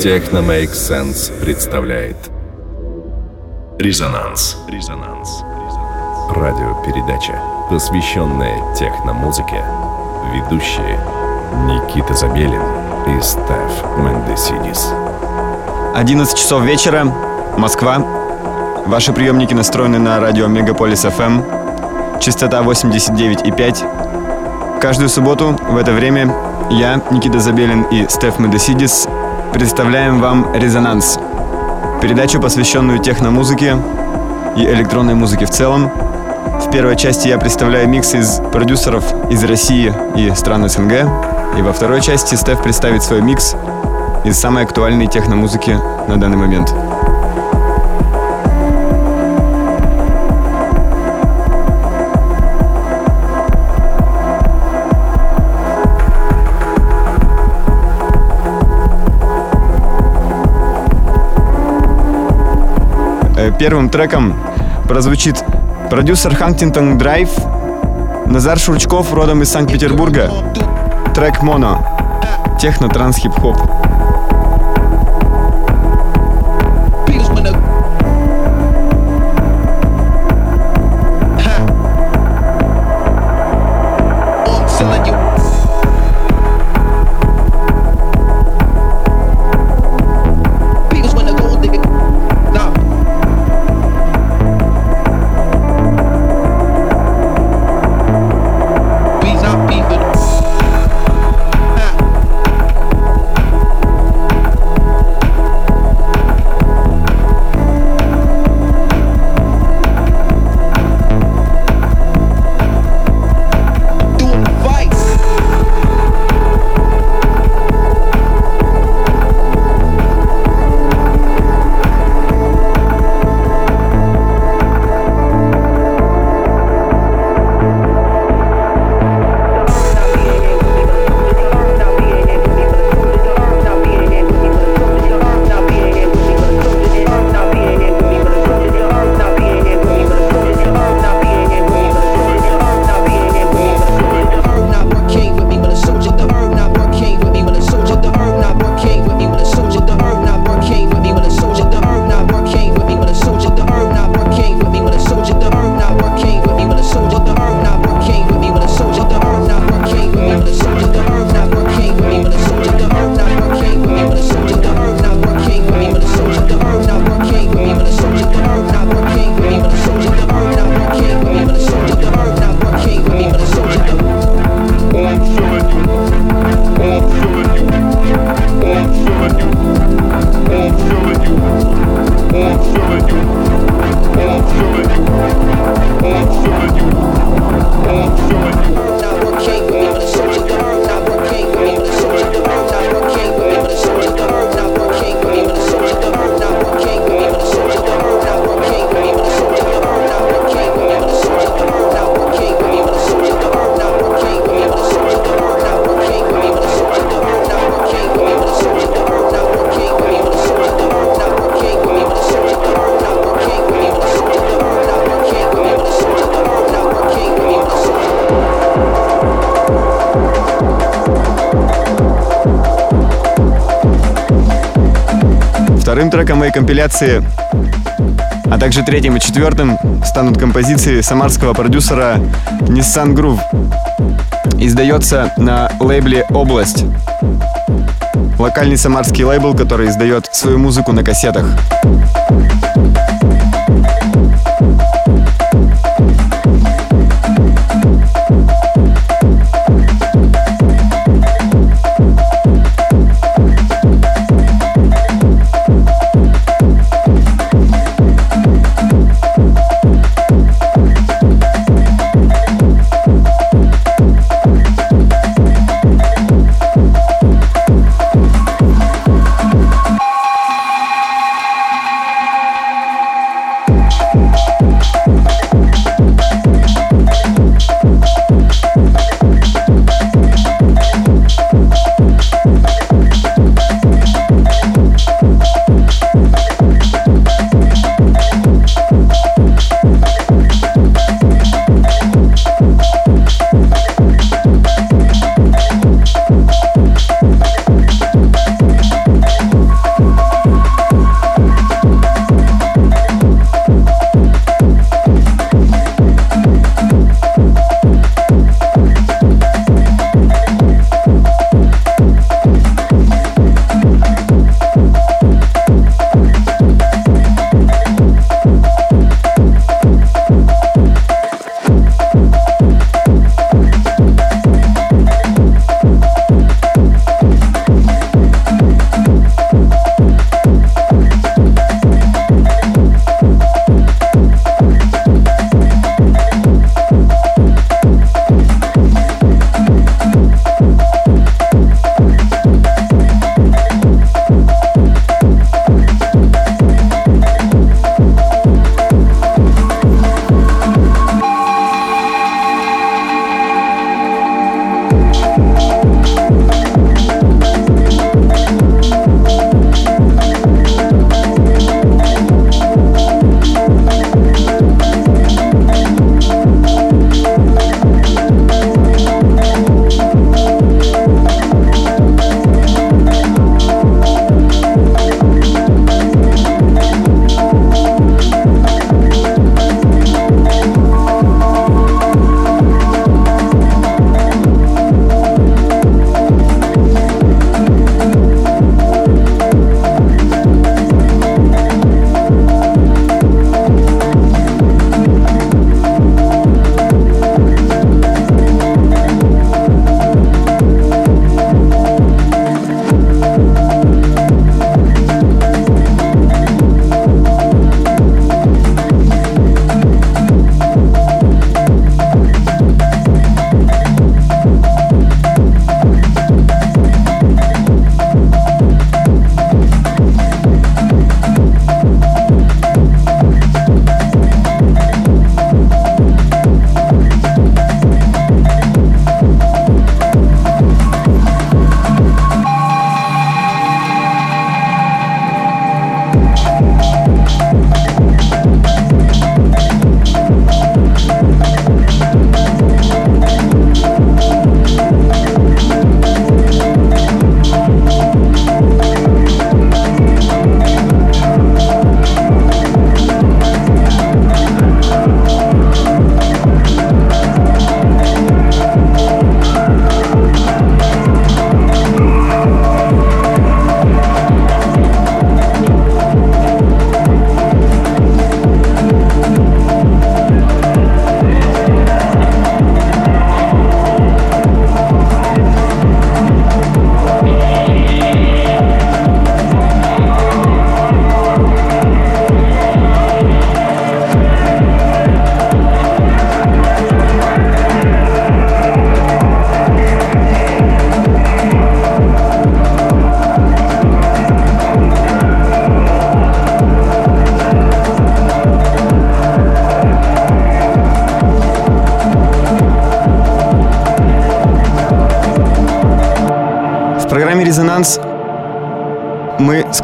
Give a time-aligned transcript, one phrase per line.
[0.00, 2.16] Техно Make Sense представляет
[3.78, 4.56] Резонанс.
[4.66, 5.42] Резонанс.
[6.34, 7.38] Радиопередача,
[7.68, 9.62] посвященная техномузыке.
[10.32, 10.98] Ведущие
[11.66, 12.62] Никита Забелин
[13.08, 14.90] и Стеф Мендесидис.
[15.94, 17.04] 11 часов вечера,
[17.58, 17.98] Москва.
[18.86, 22.18] Ваши приемники настроены на радио Мегаполис FM.
[22.20, 24.80] Частота 89,5.
[24.80, 26.34] Каждую субботу в это время
[26.70, 29.06] я, Никита Забелин и Стеф Медесидис
[29.60, 31.18] представляем вам «Резонанс»—
[32.00, 33.76] передачу, посвященную техномузыке
[34.56, 35.90] и электронной музыке в целом.
[36.62, 40.92] В первой части я представляю микс из продюсеров из России и стран СНГ,
[41.58, 43.54] и во второй части Стеф представит свой микс
[44.24, 46.74] из самой актуальной техномузыки на данный момент—
[63.58, 64.34] первым треком
[64.86, 65.42] прозвучит
[65.88, 67.28] продюсер Хантингтон Драйв,
[68.26, 70.30] Назар Шурчков, родом из Санкт-Петербурга,
[71.14, 71.78] трек «Моно»,
[72.60, 73.79] техно-транс-хип-хоп.
[225.90, 227.20] Вторым треком моей компиляции,
[228.48, 232.14] а также третьим и четвертым станут композиции самарского продюсера
[232.60, 233.40] Nissan Groove.
[234.56, 236.84] Издается на лейбле «Область».
[238.38, 241.44] Локальный самарский лейбл, который издает свою музыку на кассетах.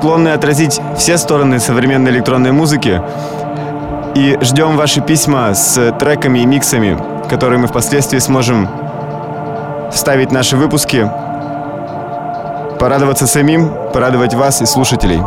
[0.07, 3.03] Склонны отразить все стороны современной электронной музыки
[4.15, 6.97] и ждем ваши письма с треками и миксами,
[7.29, 8.69] которые мы впоследствии сможем
[9.93, 11.11] вставить в наши выпуски,
[12.79, 15.21] порадоваться самим, порадовать вас и слушателей.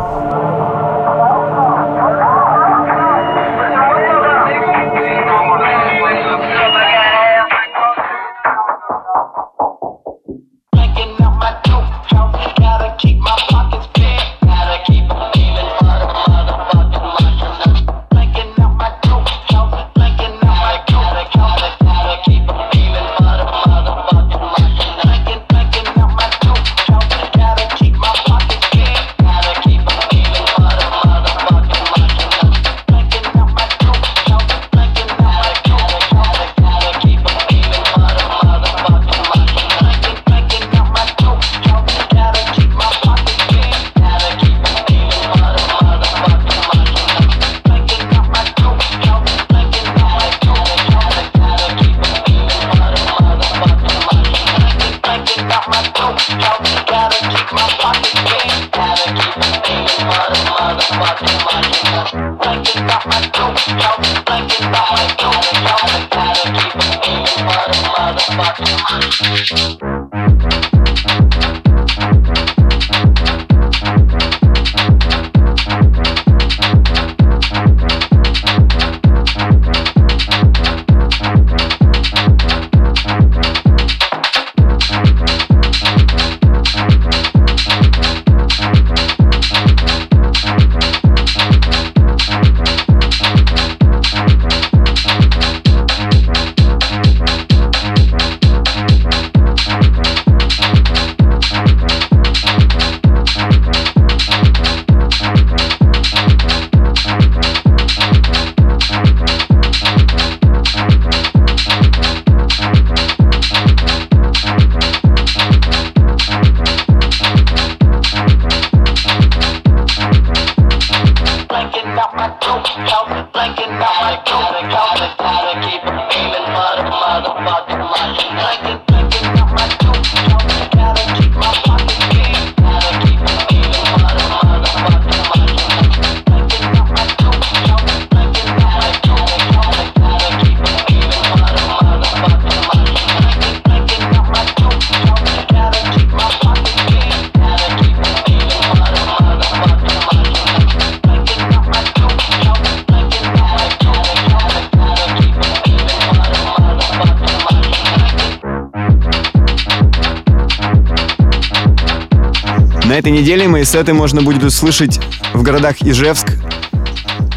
[163.00, 165.00] Этой неделе мои сеты можно будет услышать
[165.32, 166.32] в городах Ижевск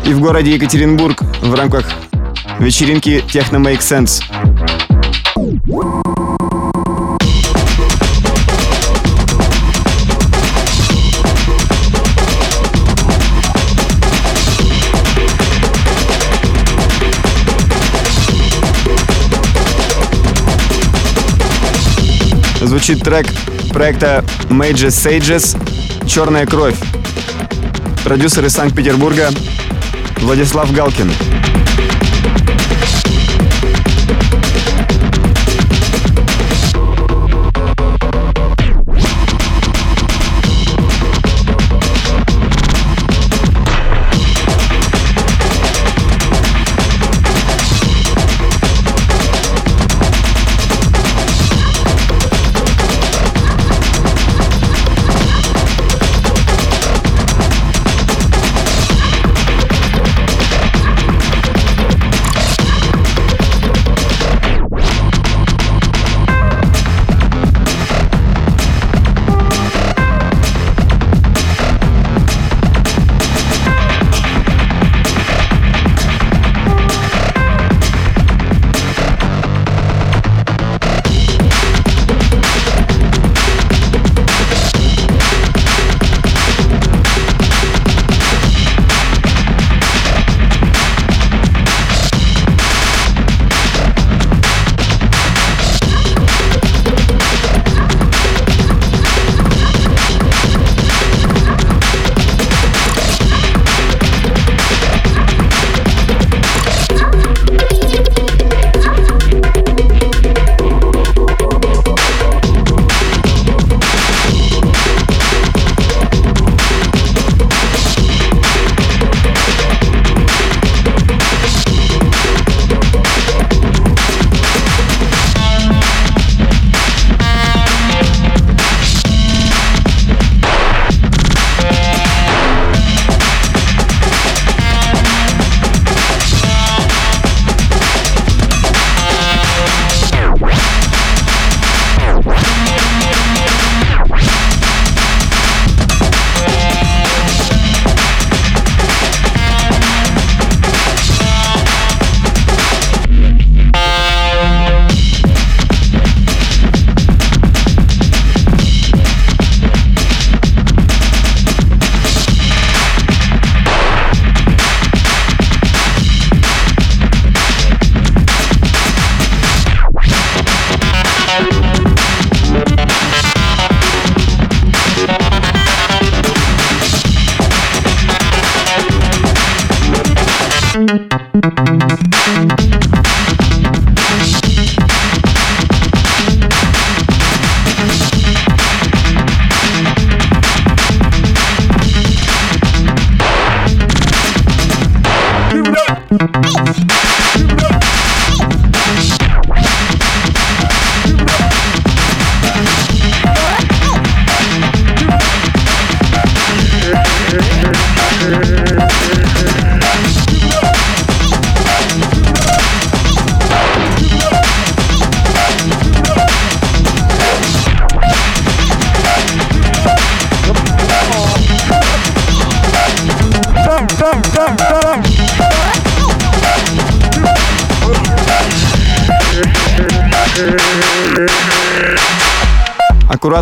[0.05, 1.89] и в городе Екатеринбург в рамках
[2.59, 4.21] вечеринки Techno Make Sense.
[22.65, 23.27] Звучит трек
[23.73, 25.57] проекта Major Sages
[26.07, 26.75] «Черная кровь».
[28.03, 29.29] Продюсер из Санкт-Петербурга
[30.21, 31.11] Владислав Галкин.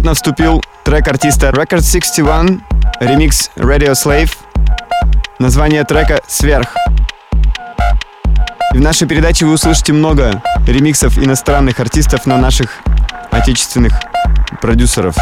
[0.02, 2.64] Аккуратно вступил трек артиста Record 61,
[3.02, 4.36] ремикс Radio Slave,
[5.38, 6.74] название трека «Сверх».
[8.74, 12.72] И в нашей передаче вы услышите много ремиксов иностранных артистов на наших
[13.30, 13.94] отечественных
[14.60, 15.16] продюсеров.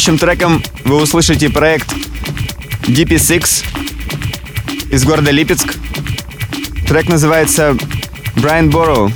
[0.00, 1.92] Следующим треком вы услышите проект
[2.84, 3.66] DP6
[4.90, 5.74] из города Липецк.
[6.88, 7.76] Трек называется
[8.34, 9.12] Brian Borrow.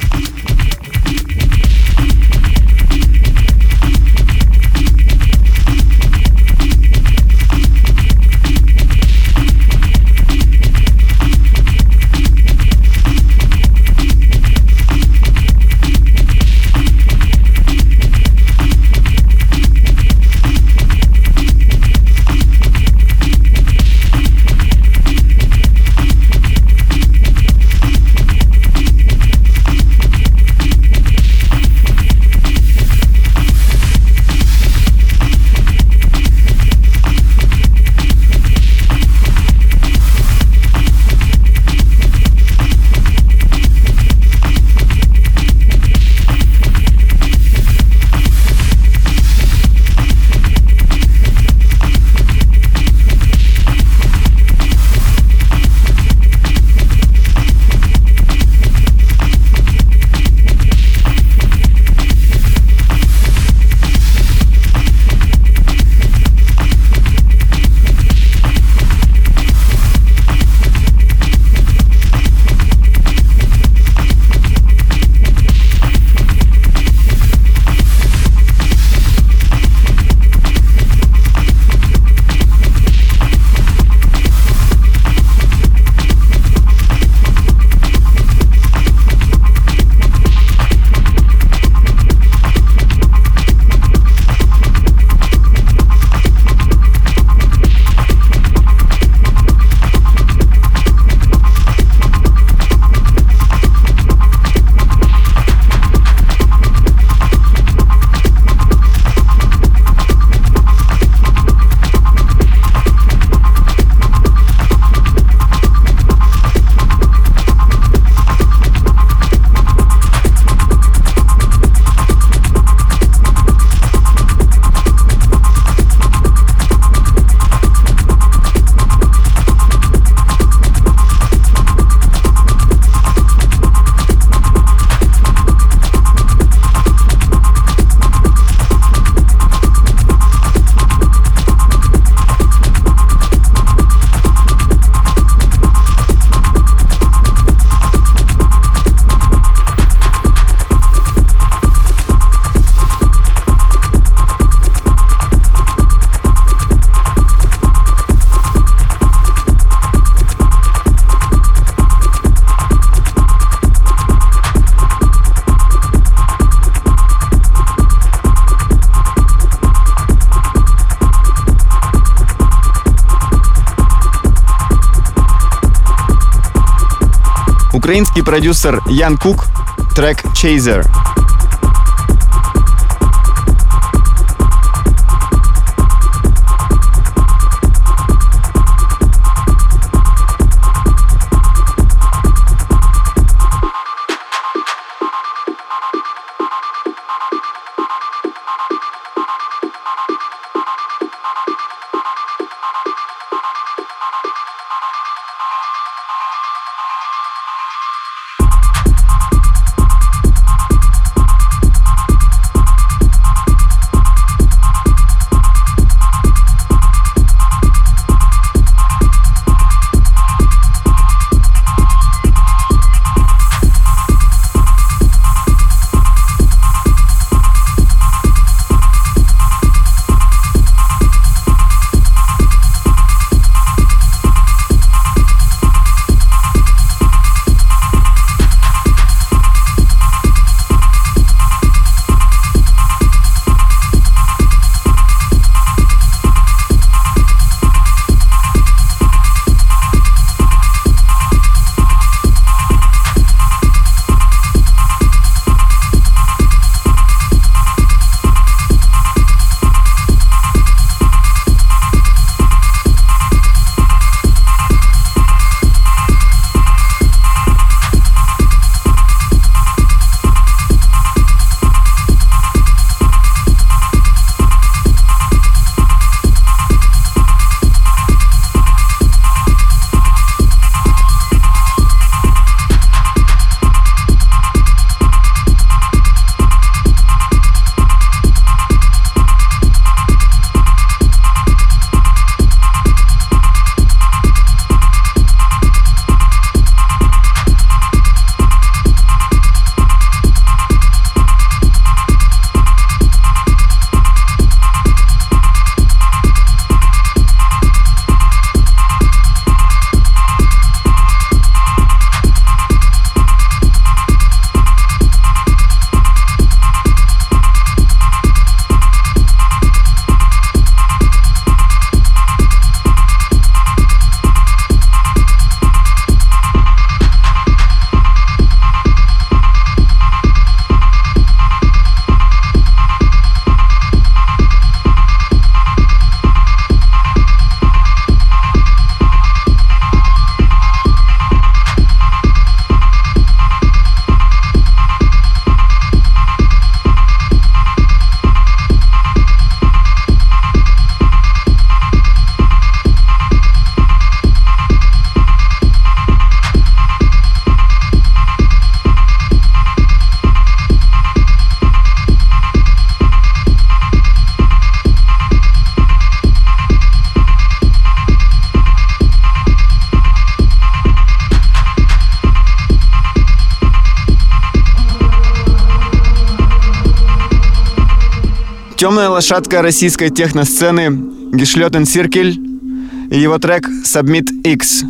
[178.15, 179.47] Украинский продюсер Ян Кук,
[179.95, 181.14] трек «Chaser».
[378.85, 380.91] Темная лошадка российской техносцены
[381.33, 382.39] Гишлетен Сиркель
[383.11, 384.85] и его трек Submit X.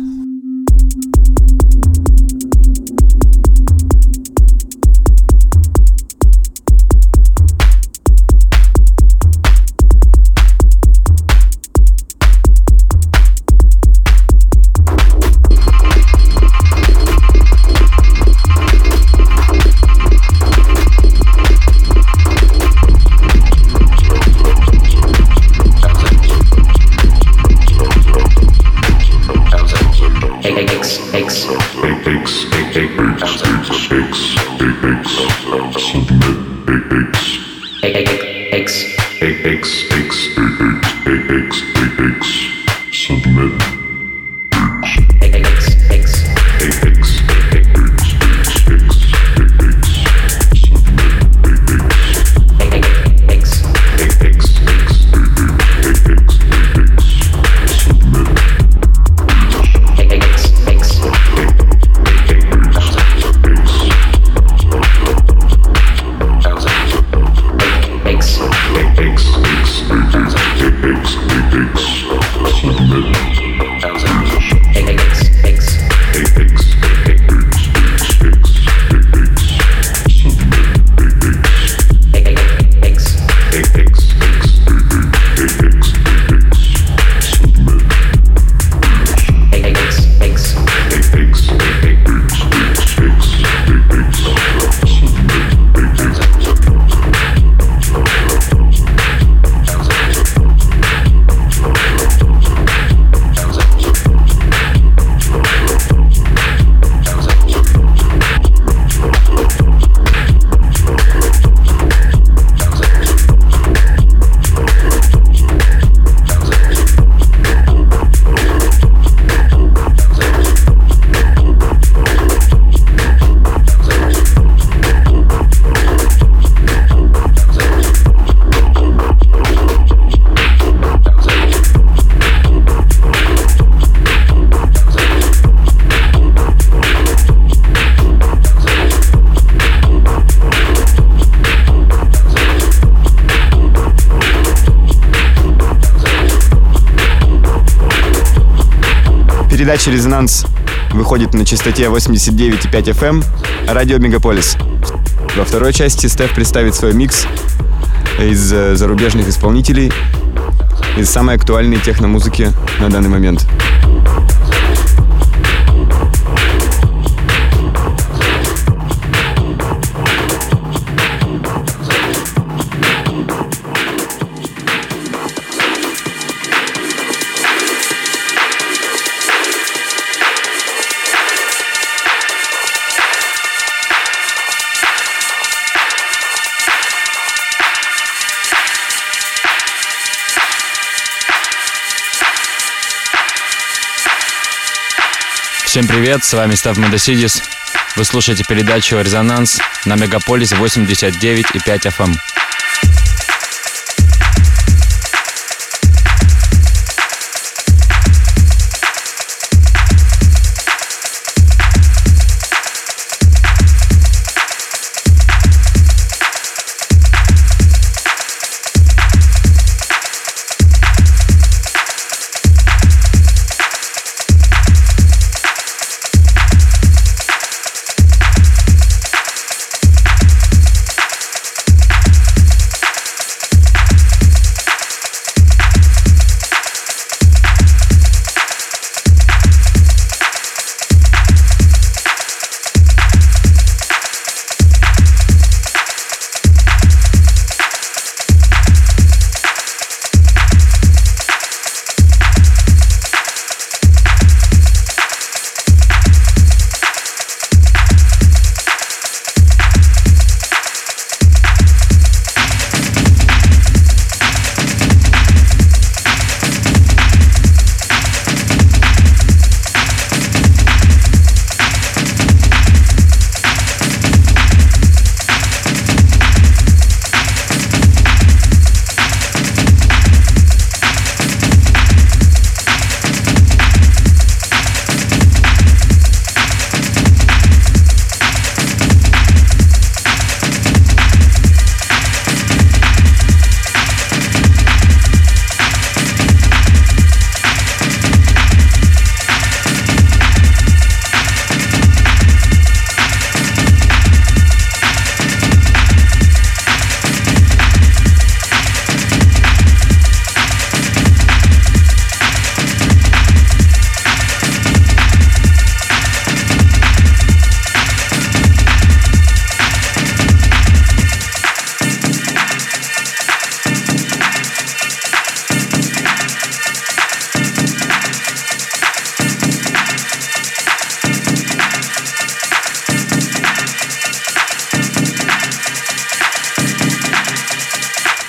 [149.65, 150.45] Передача «Резонанс»
[150.91, 153.23] выходит на частоте 89,5 FM эм,
[153.67, 154.57] радио «Мегаполис».
[155.35, 157.25] Во второй части Стеф представит свой микс
[158.19, 159.91] из э, зарубежных исполнителей
[160.97, 163.47] из самой актуальной техномузыки на данный момент.
[195.75, 197.43] Всем привет, с вами Став Мендесидис.
[197.97, 202.34] Вы слушаете передачу «Резонанс» на Мегаполис 89,5 FM.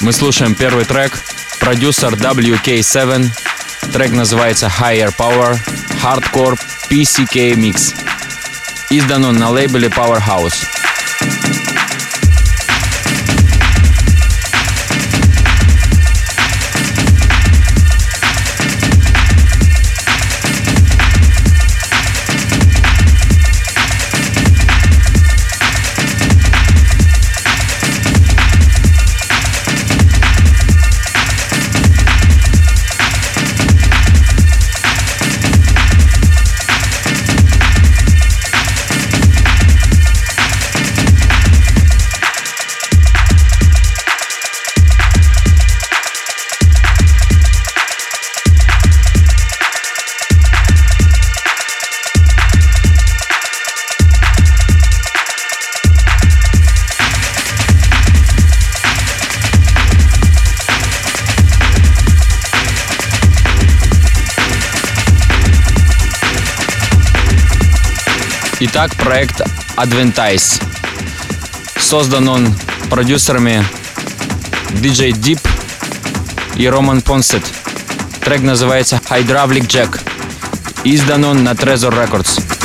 [0.07, 1.19] Мы слушаем первый трек,
[1.59, 3.29] продюсер WK7.
[3.93, 5.59] Трек называется Higher Power
[6.01, 6.57] Hardcore
[6.89, 7.93] PCK Mix.
[8.89, 10.76] Издан он на лейбле Powerhouse.
[68.79, 69.41] Итак, проект
[69.79, 70.63] Adventice.
[71.79, 72.55] Создан он
[72.91, 73.65] продюсерами
[74.69, 75.41] DJ Deep
[76.57, 77.43] и Роман Понсет.
[78.23, 79.99] Трек называется Hydraulic Jack.
[80.85, 82.56] Издан он на Trezor Records.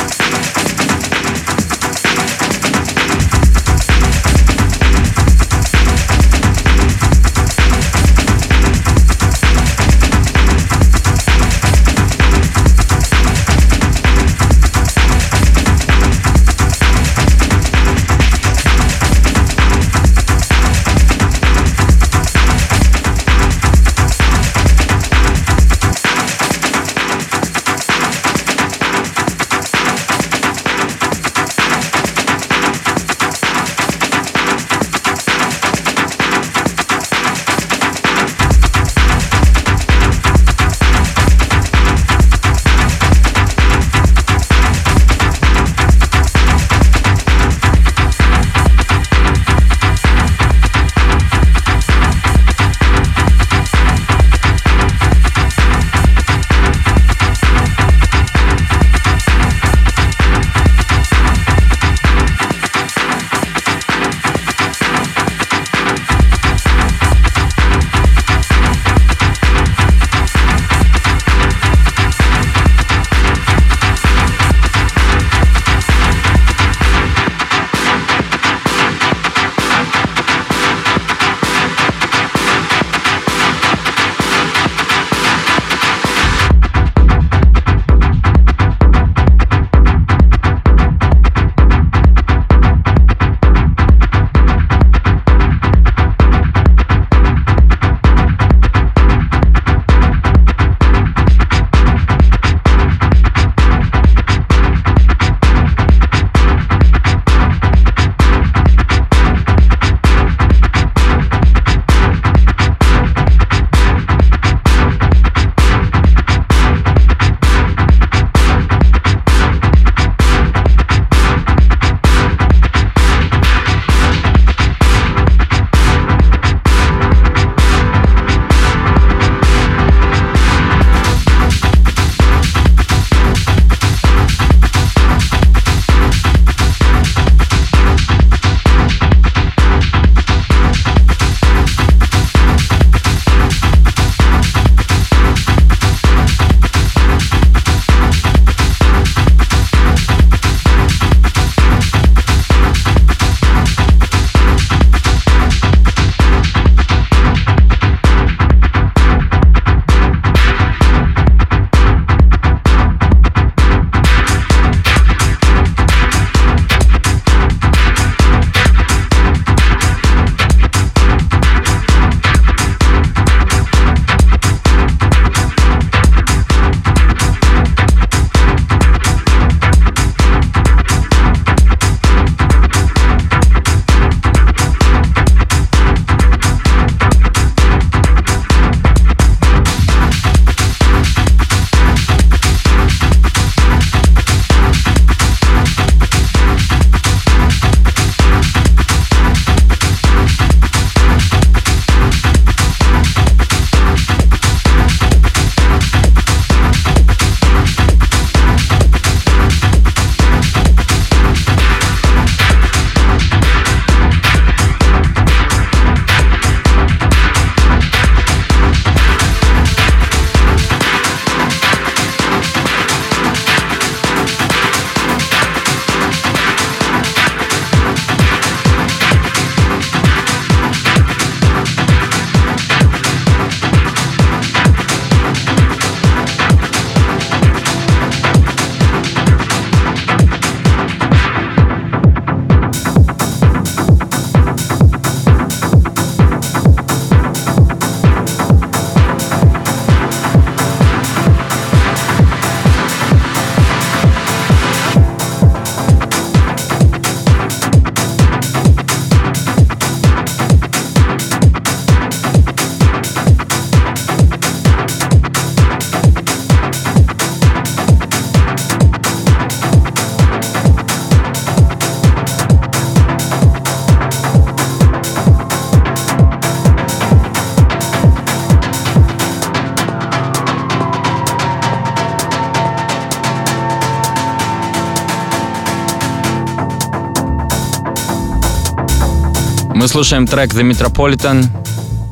[289.82, 291.44] Мы слушаем трек The Metropolitan,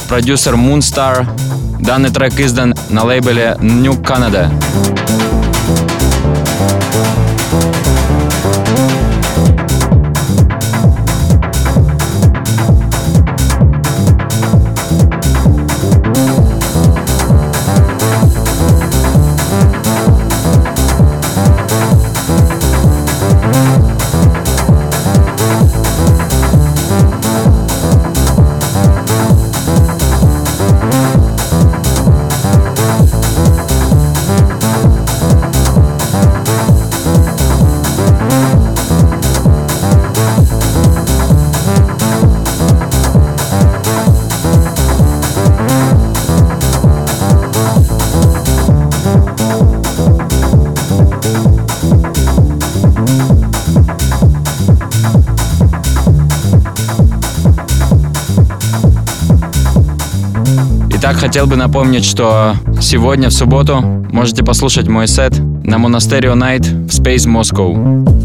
[0.09, 1.25] продюсер Moonstar.
[1.79, 4.51] Данный трек издан на лейбле New Canada.
[61.21, 66.99] Хотел бы напомнить, что сегодня, в субботу, можете послушать мой сет на Monasterio Night в
[66.99, 68.20] Space Moscow.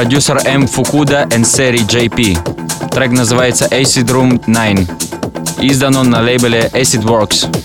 [0.00, 0.66] Продюсер М.
[0.66, 2.88] Фукуда и Сери JP.
[2.88, 4.88] Трек называется Acid Room 9.
[5.60, 7.59] Издан он на лейбле Acid Works.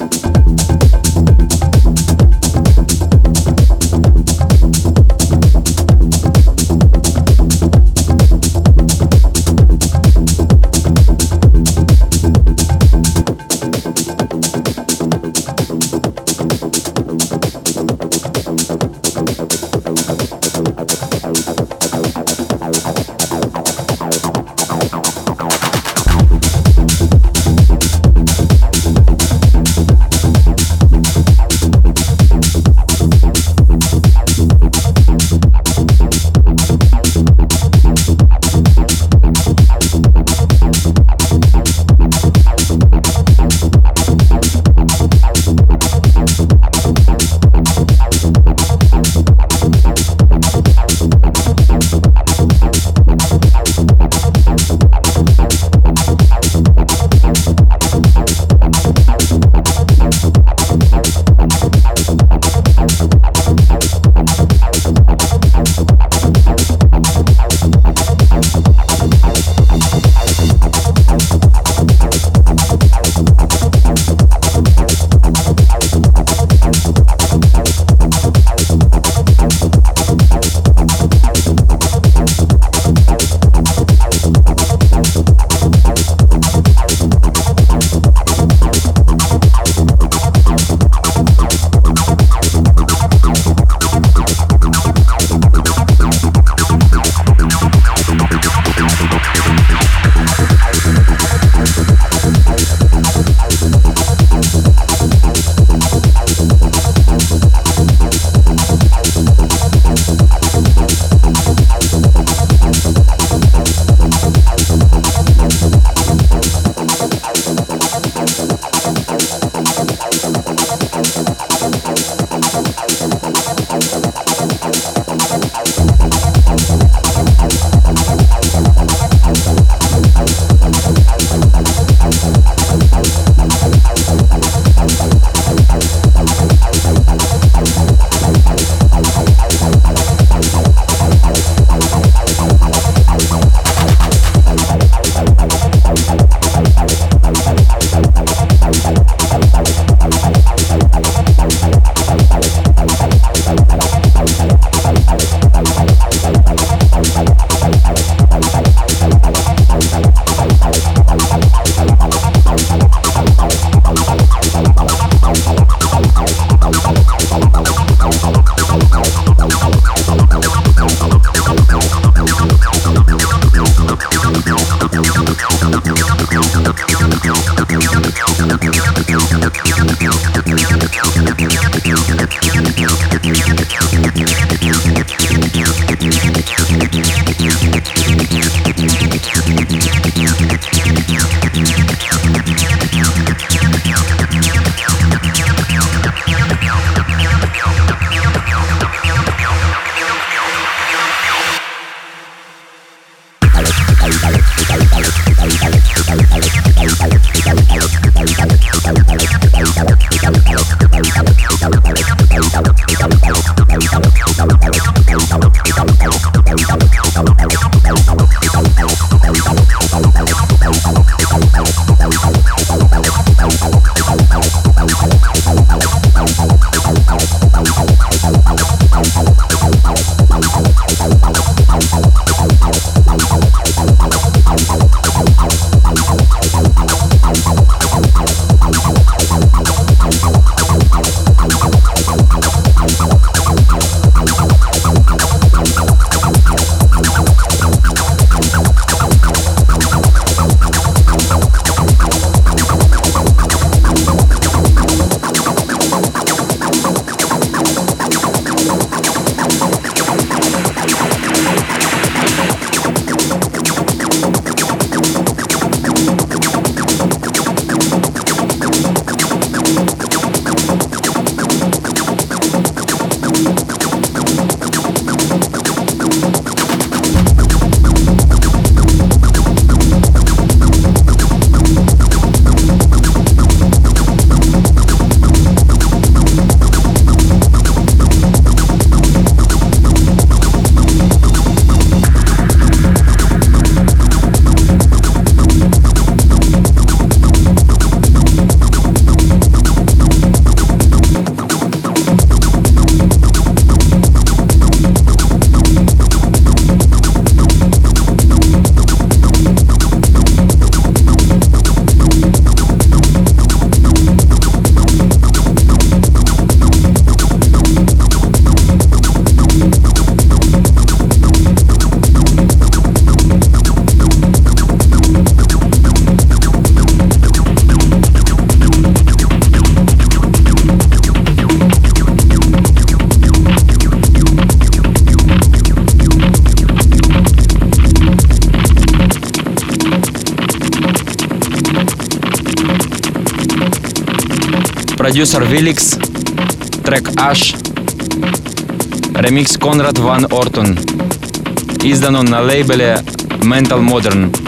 [345.16, 345.96] Продюсер Вилликс,
[346.84, 347.56] трек Аш,
[349.16, 350.78] ремикс Конрад Ван Ортон.
[351.84, 353.02] Издан он на лейбле
[353.40, 354.45] Mental Modern.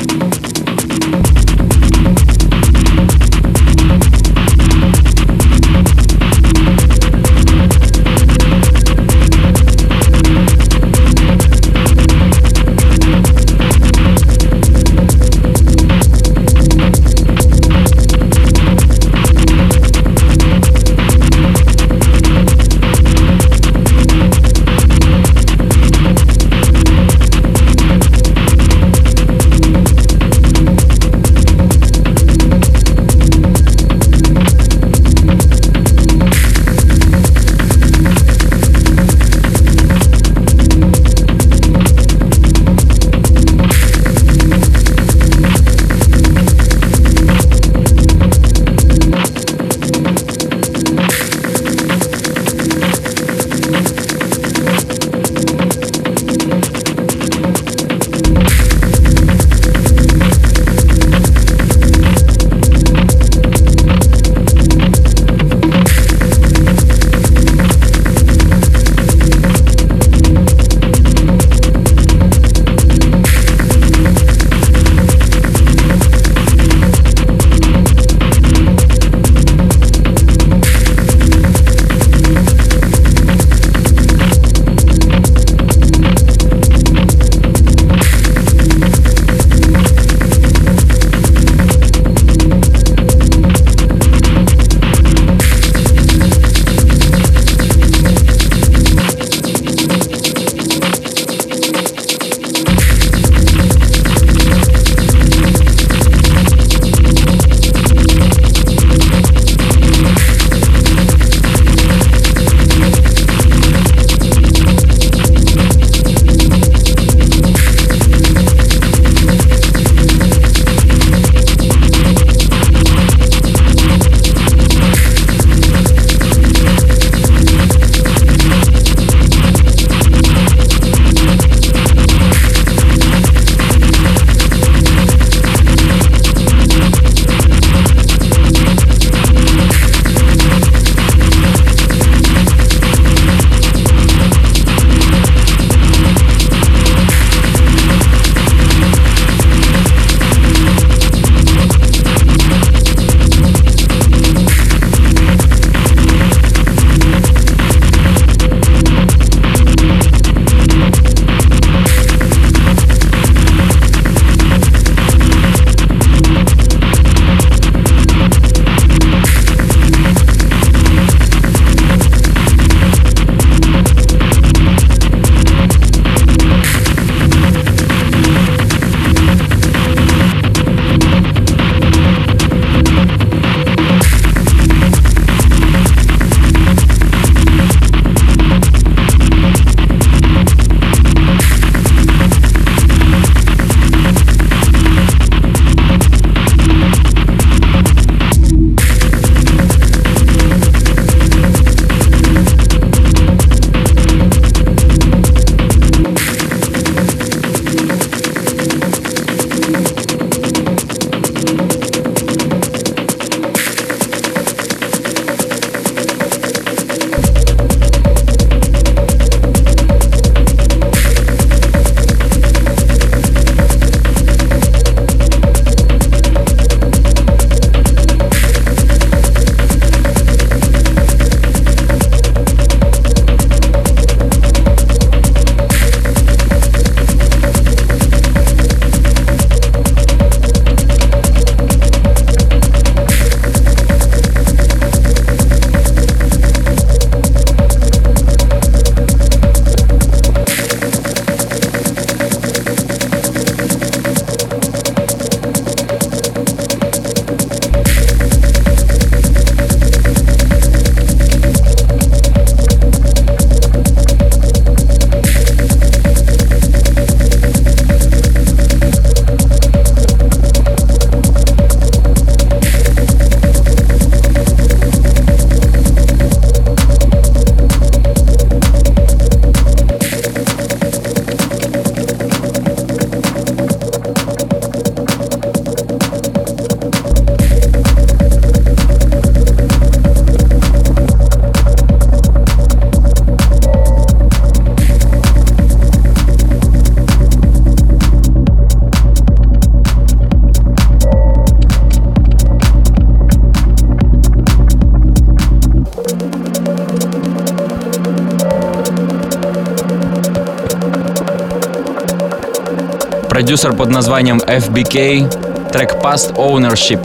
[313.37, 316.99] Продюсер под названием FBK, трек Past Ownership.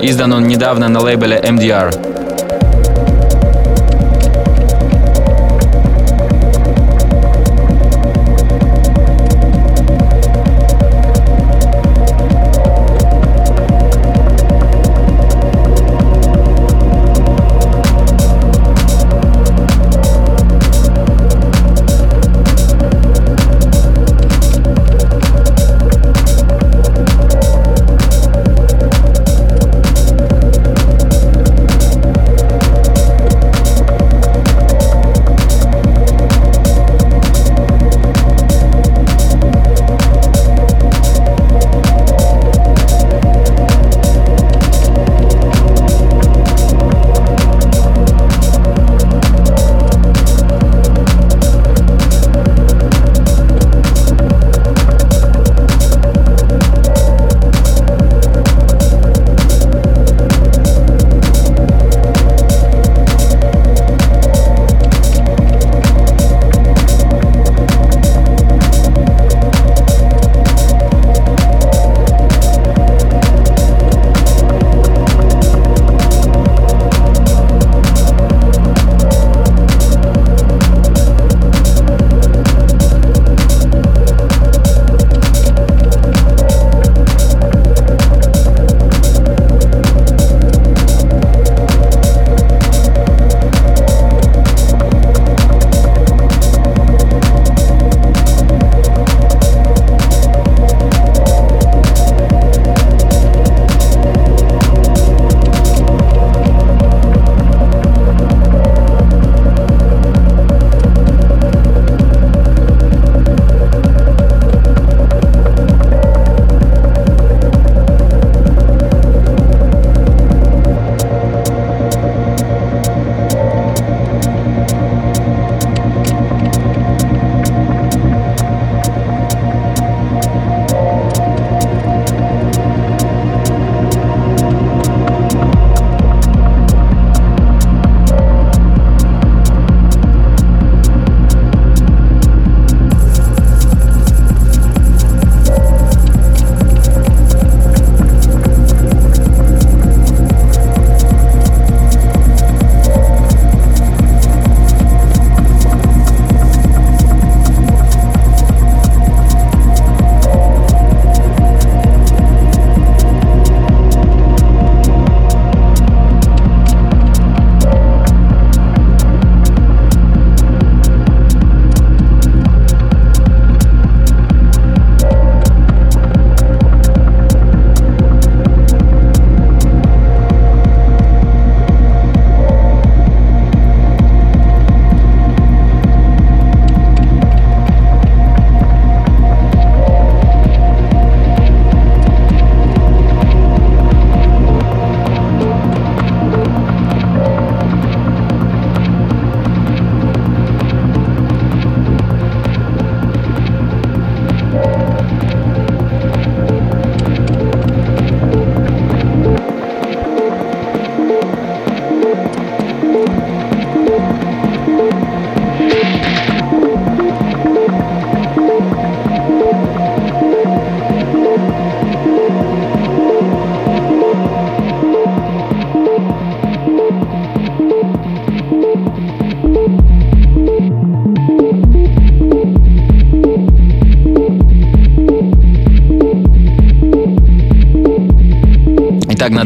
[0.00, 2.15] Издан он недавно на лейбле MDR.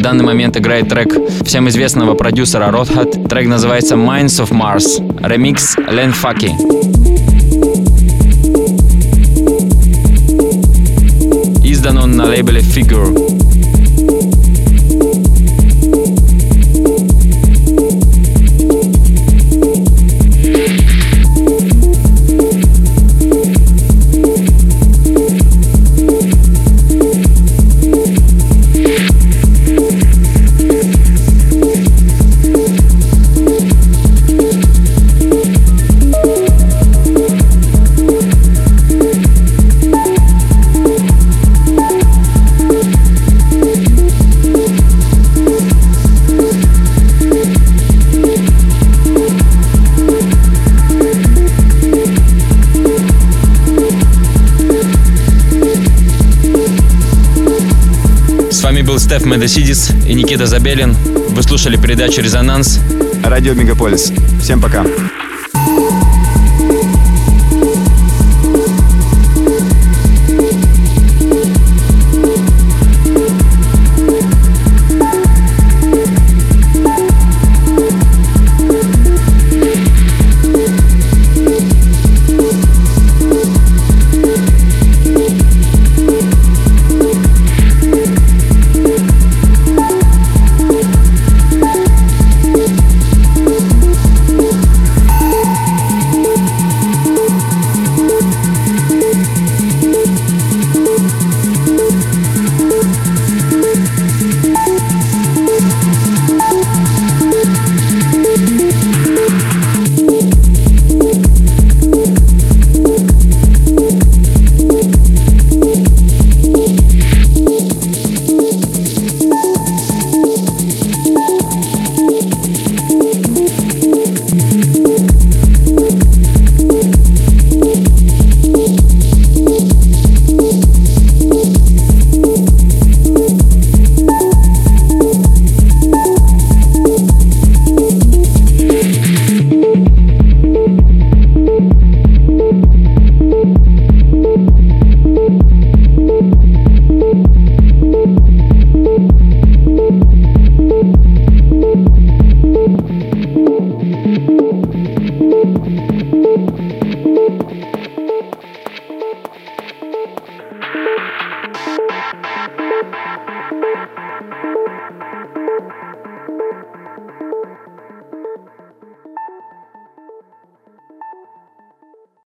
[0.02, 3.28] Данный момент играет трек всем известного продюсера Rothat.
[3.28, 5.00] Трек называется Minds of Mars.
[5.26, 6.52] Ремикс Len Факи.
[11.64, 13.39] Издан он на лейбле Figure.
[59.10, 60.92] Стеф Медесидис и Никита Забелин.
[61.30, 62.78] Вы слушали передачу «Резонанс».
[63.24, 64.12] Радио Мегаполис.
[64.40, 64.86] Всем пока.